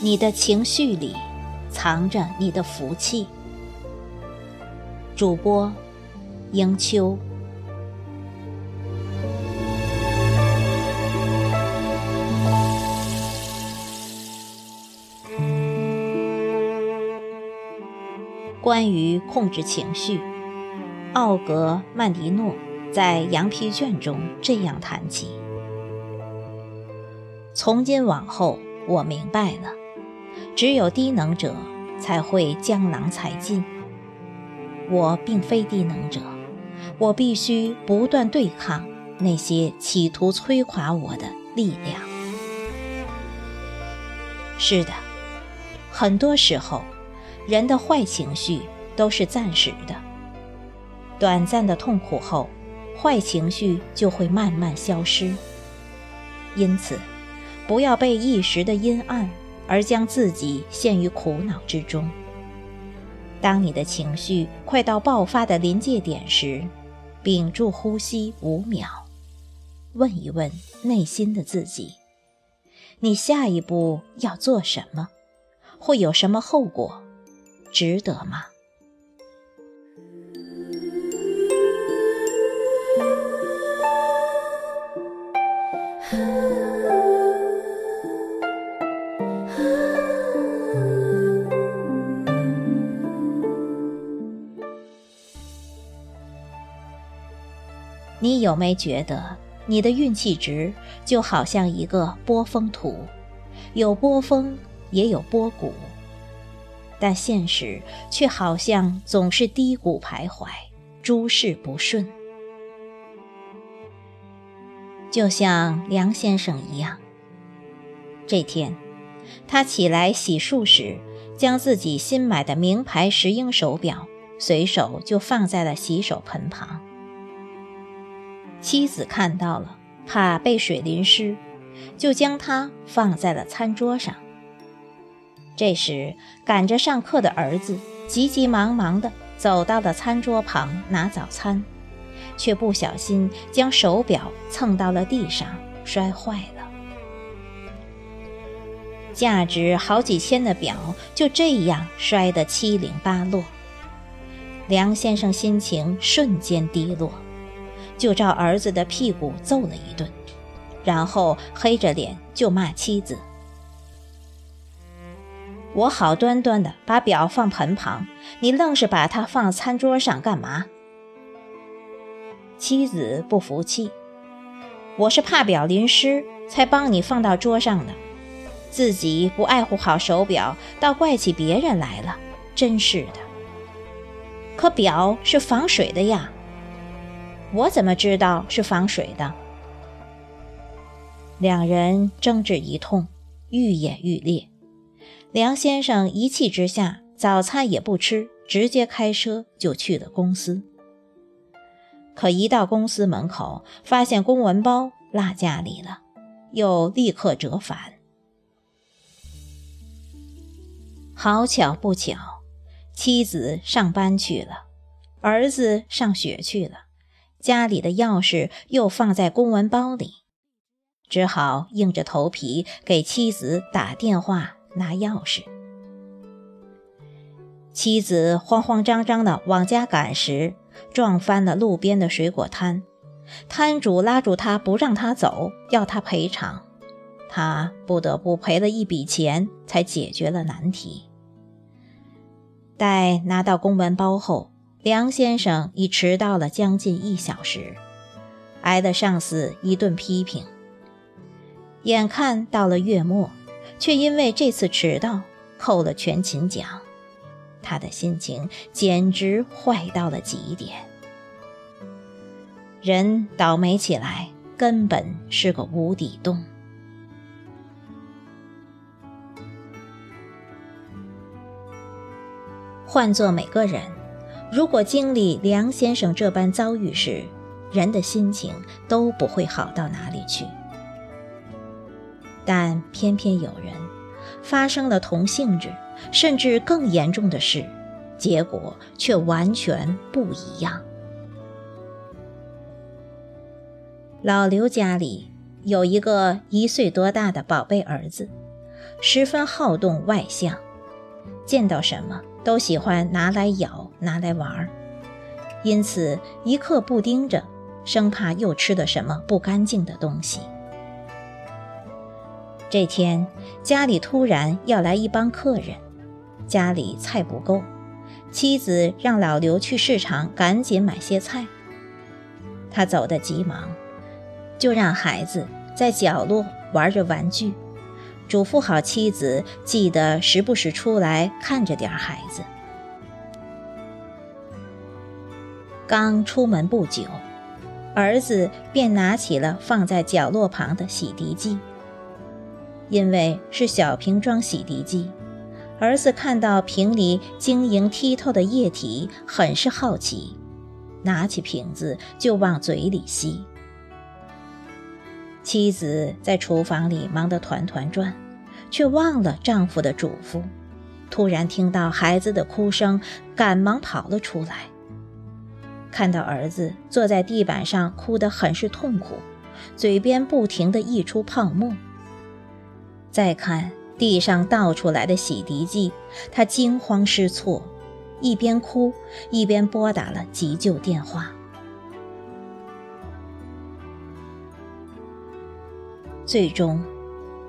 [0.00, 1.14] 你的情绪里
[1.70, 3.26] 藏着你的福气。
[5.14, 5.70] 主播：
[6.52, 7.18] 迎秋。
[18.68, 20.20] 关于控制情绪，
[21.14, 22.54] 奥格曼迪诺
[22.92, 25.28] 在《羊皮卷》中这样谈起：
[27.54, 29.72] 从今往后，我明白了。
[30.54, 31.56] 只有低能者
[31.98, 33.64] 才会江郎才尽。
[34.90, 36.20] 我并非低能者，
[36.98, 41.24] 我必须不断对抗那些企图摧垮我的
[41.56, 42.02] 力量。
[44.58, 44.92] 是的，
[45.90, 46.82] 很多时候，
[47.48, 48.60] 人的坏情绪
[48.94, 49.96] 都是暂时的。
[51.18, 52.48] 短暂的痛苦后，
[52.96, 55.34] 坏情绪就会慢慢消失。
[56.54, 56.96] 因此，
[57.66, 59.28] 不要被一时的阴暗。
[59.70, 62.08] 而将自己陷于苦恼之中。
[63.38, 66.64] 当你的情绪快到爆发的临界点时，
[67.22, 68.88] 屏住呼吸五秒，
[69.92, 70.50] 问一问
[70.82, 71.92] 内心的自己：
[73.00, 75.08] 你下一步要做什么？
[75.78, 77.02] 会有什么后果？
[77.72, 78.44] 值得吗？
[98.20, 100.72] 你有没觉得你的运气值
[101.04, 102.96] 就好像一个波峰图，
[103.74, 104.58] 有波峰
[104.90, 105.72] 也有波谷，
[107.00, 110.48] 但现实却好像总是低谷徘徊，
[111.02, 112.08] 诸事不顺。
[115.10, 116.98] 就像梁先生一样，
[118.26, 118.76] 这天
[119.46, 120.98] 他起来洗漱时，
[121.36, 124.06] 将自己新买的名牌石英手表
[124.38, 126.80] 随手就放在了洗手盆旁。
[128.60, 131.36] 妻子看到了，怕被水淋湿，
[131.96, 134.14] 就将它放在了餐桌上。
[135.58, 136.14] 这时，
[136.44, 137.76] 赶着上课的儿子
[138.06, 141.64] 急急忙忙地走到了餐桌旁拿早餐，
[142.36, 145.48] 却不小心将手表蹭到了地上，
[145.84, 146.68] 摔坏了。
[149.12, 150.76] 价值好几千的表
[151.12, 153.42] 就这样摔得七零八落，
[154.68, 157.10] 梁先生心情瞬间低落。
[157.96, 160.08] 就照儿子的屁股揍了一顿，
[160.84, 163.18] 然后黑着脸就骂妻子
[165.78, 168.08] ：“我好端端的把表放盆旁，
[168.40, 170.66] 你愣是把它放餐桌上干嘛？”
[172.58, 173.92] 妻子不服气
[174.98, 177.92] ：“我是怕表淋湿才帮你放到桌上的，
[178.72, 182.16] 自己不爱护好手表，倒怪起别人来了，
[182.56, 183.20] 真是的。
[184.56, 186.32] 可表是防水的呀。”
[187.54, 189.32] 我怎么知道是防水的？
[191.38, 193.06] 两人争执一通，
[193.50, 194.48] 愈演愈烈。
[195.30, 200.62] 梁先生一气之下，早餐也不吃，直接开车就去了公司。
[202.16, 206.00] 可一到公司门口，发现公文包落家里了，
[206.52, 207.94] 又立刻折返。
[211.14, 212.16] 好巧不巧，
[212.94, 214.64] 妻子上班去了，
[215.20, 216.86] 儿子上学去了。
[217.38, 220.14] 家里的钥匙又放在公文包里，
[221.08, 225.42] 只好硬着头皮给妻子打电话拿钥匙。
[227.72, 230.54] 妻子慌慌张张地往家赶时，
[230.92, 232.82] 撞翻了路边的水果摊，
[233.48, 236.64] 摊主拉住他不让他走，要他赔偿，
[237.28, 241.04] 他不得不赔了一笔钱才解决了难题。
[242.76, 244.50] 待拿到公文包后。
[244.80, 247.74] 梁先生已迟到了将近一小时，
[248.62, 250.44] 挨了上司一顿批评。
[251.82, 253.28] 眼看到了月末，
[253.78, 255.20] 却因为这次迟到
[255.58, 256.66] 扣了全勤奖，
[257.62, 260.78] 他的心情简直坏到了极点。
[262.80, 266.44] 人倒霉起来，根本是个无底洞。
[272.86, 273.82] 换做每个人。
[274.50, 277.22] 如果经历梁先生这般遭遇时，
[277.70, 278.54] 人的心情
[278.88, 280.46] 都不会好到哪里去。
[282.48, 283.74] 但偏偏有人
[284.42, 285.68] 发生了同性质
[286.10, 287.62] 甚至更严重的事，
[288.16, 290.80] 结果却完全不一样。
[294.22, 295.30] 老刘家里
[295.64, 298.26] 有一个一岁多大的宝贝儿子，
[299.02, 300.56] 十分好动外向，
[301.44, 304.70] 见到什么都喜欢拿来咬、拿来玩儿，
[305.64, 307.44] 因此一刻不盯着，
[307.84, 310.40] 生怕又吃了什么不干净的东西。
[312.70, 313.26] 这天
[313.62, 315.76] 家里突然要来一帮客人，
[316.46, 317.62] 家里菜不够，
[318.30, 321.46] 妻子让老刘去市场赶紧买些菜。
[322.70, 323.70] 他走得急忙，
[324.58, 326.44] 就让孩子在角落
[326.74, 327.54] 玩着玩具，
[328.28, 332.42] 嘱咐好妻子记得时不时出来看着点孩子。
[335.86, 337.04] 刚出门不久，
[337.94, 341.58] 儿子便拿起了放在角落旁的洗涤剂。
[342.90, 345.10] 因为是小瓶装洗涤剂，
[345.78, 350.36] 儿子看到瓶里晶莹剔透的液体，很是好奇，
[351.02, 353.44] 拿起瓶子就往嘴里吸。
[355.42, 358.14] 妻子在厨房里忙得团团转，
[358.70, 360.42] 却忘了丈夫的嘱咐。
[361.10, 363.00] 突然听到孩子的哭声，
[363.34, 364.66] 赶忙跑了出来，
[365.90, 369.14] 看到儿子坐在地板上哭得很是痛苦，
[369.74, 371.72] 嘴边不停地溢出泡沫。
[373.18, 375.90] 再看地上倒出来的洗涤剂，
[376.30, 377.60] 他惊慌失措，
[378.20, 378.92] 一边哭
[379.28, 381.32] 一边拨打了急救电话。
[386.24, 386.80] 最终，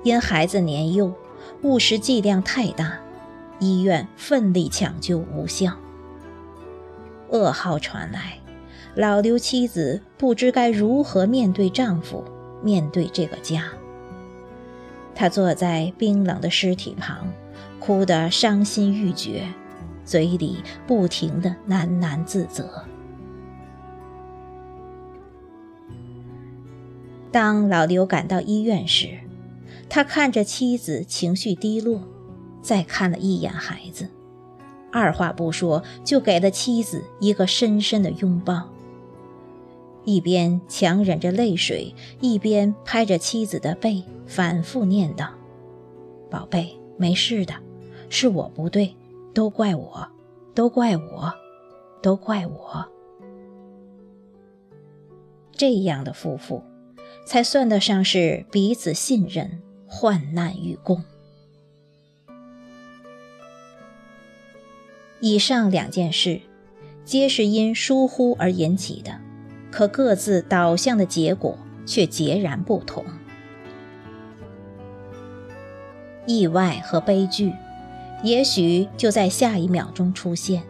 [0.02, 1.14] 因孩子年幼，
[1.62, 2.98] 误食剂量太大，
[3.60, 5.76] 医院奋力抢救无效。
[7.30, 8.40] 噩耗传来，
[8.96, 12.24] 老刘妻子不知该如何面对丈夫，
[12.60, 13.66] 面对这个家。
[15.20, 17.30] 他坐在冰冷的尸体旁，
[17.78, 19.46] 哭得伤心欲绝，
[20.02, 22.86] 嘴里不停的喃喃自责。
[27.30, 29.10] 当老刘赶到医院时，
[29.90, 32.00] 他看着妻子情绪低落，
[32.62, 34.08] 再看了一眼孩子，
[34.90, 38.70] 二话不说就给了妻子一个深深的拥抱，
[40.06, 44.02] 一边强忍着泪水，一边拍着妻子的背。
[44.30, 45.28] 反复念叨
[46.30, 47.52] ：“宝贝，没事的，
[48.08, 48.94] 是我不对，
[49.34, 50.06] 都怪我，
[50.54, 51.34] 都怪我，
[52.00, 52.86] 都怪我。”
[55.50, 56.62] 这样的夫妇，
[57.26, 61.02] 才算得上是彼此信任，患难与共。
[65.18, 66.40] 以上两件事，
[67.04, 69.20] 皆是因疏忽而引起的，
[69.72, 73.04] 可各自导向的结果却截然不同。
[76.26, 77.54] 意外和悲剧，
[78.22, 80.62] 也许就在下一秒钟出现。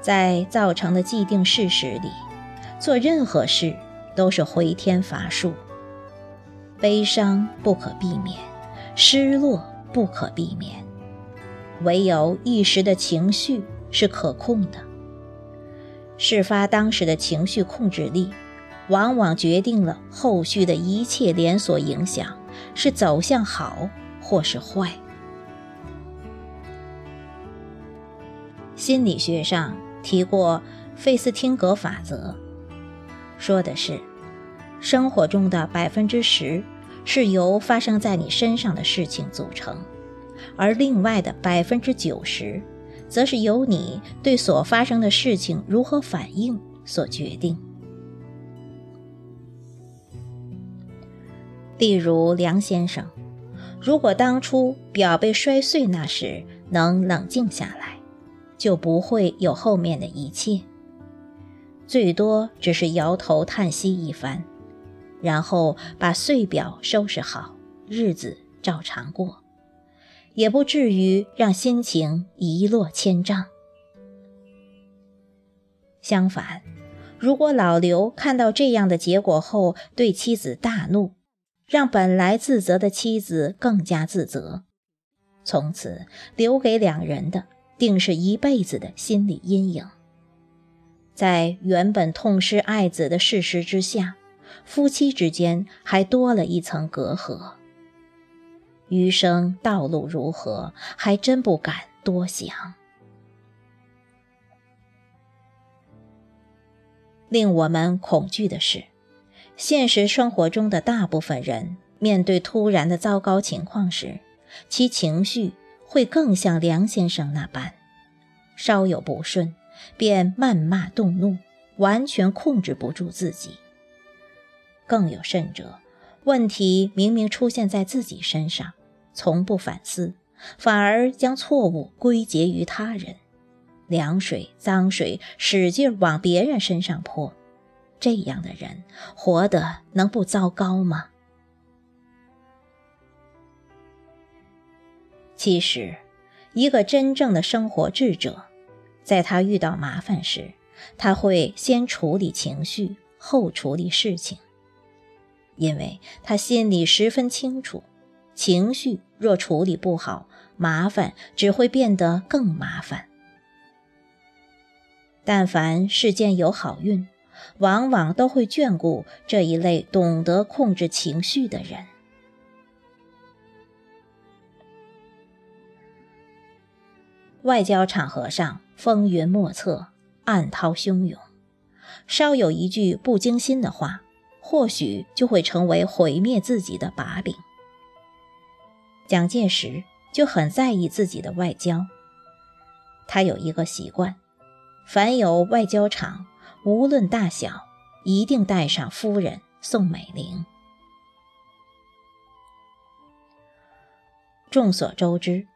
[0.00, 2.10] 在造成的既定事实里，
[2.78, 3.74] 做任何事
[4.14, 5.52] 都是回天乏术。
[6.80, 8.38] 悲伤不可避免，
[8.94, 10.84] 失落不可避免，
[11.82, 14.78] 唯有一时的情绪是可控的。
[16.18, 18.28] 事发当时的情绪控制力，
[18.88, 22.26] 往往决定了后续的一切连锁影响
[22.74, 23.88] 是走向好。
[24.24, 24.90] 或是坏。
[28.74, 30.62] 心理学上提过
[30.96, 32.34] 费斯汀格法则，
[33.36, 34.00] 说的是，
[34.80, 36.64] 生活中的百分之十
[37.04, 39.76] 是由发生在你身上的事情组成，
[40.56, 42.62] 而另外的百分之九十，
[43.08, 47.58] 则是由你对所发生的事情如何反应所决定。
[51.76, 53.06] 例如梁先生。
[53.84, 57.98] 如果当初表被摔碎那时能冷静下来，
[58.56, 60.62] 就不会有后面的一切。
[61.86, 64.42] 最多只是摇头叹息一番，
[65.20, 69.42] 然后把碎表收拾好，日子照常过，
[70.32, 73.44] 也不至于让心情一落千丈。
[76.00, 76.62] 相反，
[77.18, 81.12] 如果老刘看到这样的结果后，对妻子大怒。
[81.66, 84.64] 让本来自责的妻子更加自责，
[85.44, 86.06] 从此
[86.36, 87.44] 留给两人的
[87.78, 89.88] 定是一辈子的心理阴影。
[91.14, 94.16] 在原本痛失爱子的事实之下，
[94.64, 97.54] 夫妻之间还多了一层隔阂。
[98.88, 102.74] 余生道路如何，还真不敢多想。
[107.30, 108.84] 令我们恐惧的是。
[109.56, 114.18] 现实生活中的大部分人面对突然的糟糕情况时，
[114.68, 115.52] 其情绪
[115.86, 117.72] 会更像梁先生那般，
[118.56, 119.54] 稍有不顺
[119.96, 121.38] 便谩骂动怒，
[121.76, 123.52] 完全控制不住自己。
[124.86, 125.78] 更有甚者，
[126.24, 128.72] 问题明明出现在自己身上，
[129.12, 130.14] 从不反思，
[130.58, 133.16] 反而将错误归结于他人，
[133.86, 137.32] 凉水、脏水使劲往别人身上泼。
[138.04, 138.84] 这样的人
[139.16, 141.06] 活得能不糟糕吗？
[145.34, 145.96] 其实，
[146.52, 148.42] 一个真正的生活智者，
[149.02, 150.52] 在他遇到麻烦时，
[150.98, 154.36] 他会先处理情绪，后处理事情，
[155.56, 157.82] 因为他心里十分清楚，
[158.34, 163.08] 情绪若处理不好，麻烦只会变得更麻烦。
[165.24, 167.08] 但凡世间有好运。
[167.58, 171.86] 往往都会眷顾这一类懂得控制情绪的人。
[177.42, 179.88] 外交场合上风云莫测，
[180.24, 181.20] 暗涛汹涌，
[182.06, 184.00] 稍有一句不经心的话，
[184.40, 187.34] 或许就会成为毁灭自己的把柄。
[189.06, 191.84] 蒋介石就很在意自己的外交，
[193.06, 194.14] 他有一个习惯，
[194.86, 196.24] 凡有外交场。
[196.64, 197.66] 无论大小，
[198.04, 200.46] 一定带上夫人宋美龄。
[204.50, 205.46] 众所周知，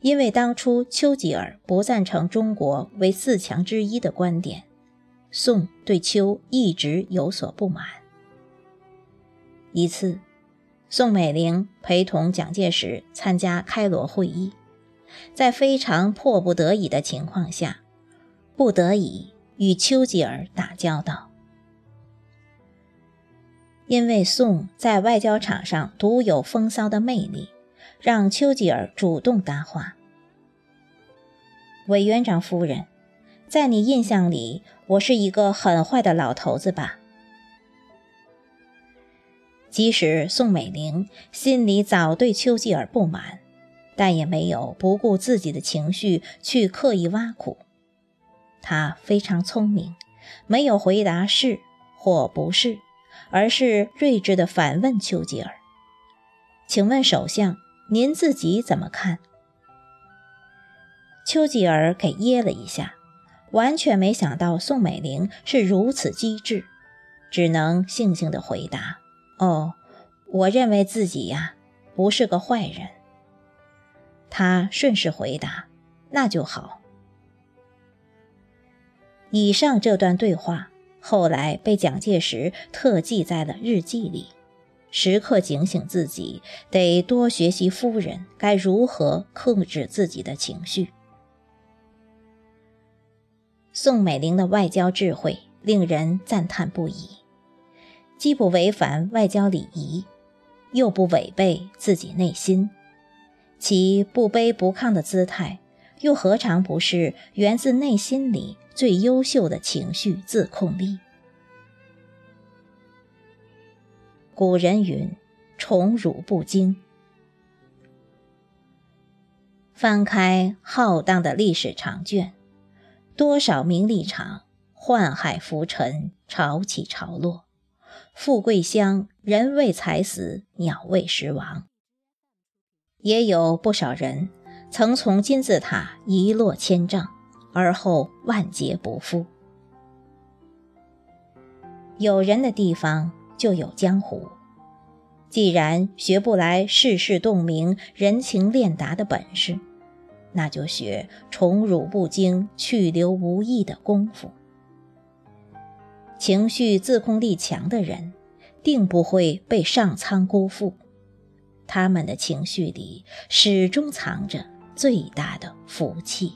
[0.00, 4.62] 因为当初丘吉尔不赞成中国为四强之一的观点，
[5.30, 7.84] 宋对丘一直有所不满。
[9.72, 10.18] 一次，
[10.88, 14.52] 宋美龄陪同蒋介石参加开罗会议，
[15.34, 17.80] 在非常迫不得已的情况下，
[18.56, 19.35] 不得已。
[19.58, 21.30] 与丘吉尔打交道，
[23.86, 27.48] 因为宋在外交场上独有风骚的魅力，
[28.00, 29.96] 让丘吉尔主动搭话。
[31.88, 32.86] 委员长夫人，
[33.48, 36.98] 在你印象里，我是一个很坏的老头子吧？
[39.70, 43.40] 即使宋美龄心里早对丘吉尔不满，
[43.94, 47.58] 但也没有不顾自己的情绪去刻意挖苦。
[48.68, 49.94] 他非常聪明，
[50.48, 51.60] 没有回答是
[51.96, 52.80] 或不是，
[53.30, 55.52] 而是睿智地反问丘吉尔
[56.66, 57.58] ：“请问首相，
[57.90, 59.20] 您自己怎么看？”
[61.24, 62.96] 丘吉尔给噎了一下，
[63.52, 66.64] 完全没想到宋美龄是如此机智，
[67.30, 68.98] 只能悻悻地回答
[69.38, 69.74] ：“哦，
[70.26, 71.54] 我认为自己呀，
[71.94, 72.88] 不是个坏人。”
[74.28, 75.66] 他顺势回答
[76.10, 76.80] ：“那就好。”
[79.38, 84.28] 以上这段对话后来被蒋介石特记在了日记里，
[84.90, 86.40] 时刻警醒自己，
[86.70, 90.88] 得多学习夫人该如何控制自己的情绪。
[93.74, 97.10] 宋美龄的外交智慧令人赞叹不已，
[98.16, 100.06] 既不违反外交礼仪，
[100.72, 102.70] 又不违背自己内心，
[103.58, 105.58] 其不卑不亢的姿态，
[106.00, 108.56] 又何尝不是源自内心里？
[108.76, 111.00] 最优秀的情绪自控力。
[114.34, 115.16] 古人云
[115.56, 116.76] ：“宠辱不惊。”
[119.72, 122.34] 翻开浩荡的历史长卷，
[123.16, 124.42] 多少名利场
[124.74, 127.46] 宦海浮沉，潮起潮落；
[128.14, 131.66] 富贵乡人为财死，鸟为食亡。
[132.98, 134.28] 也有不少人
[134.70, 137.15] 曾从金字塔一落千丈。
[137.56, 139.24] 而后万劫不复。
[141.96, 144.28] 有人的地方就有江湖。
[145.30, 149.58] 既然学不来世事洞明、人情练达的本事，
[150.32, 154.30] 那就学宠辱不惊、去留无意的功夫。
[156.18, 158.12] 情绪自控力强的人，
[158.62, 160.74] 定不会被上苍辜负。
[161.66, 164.44] 他们的情绪里始终藏着
[164.74, 166.34] 最大的福气。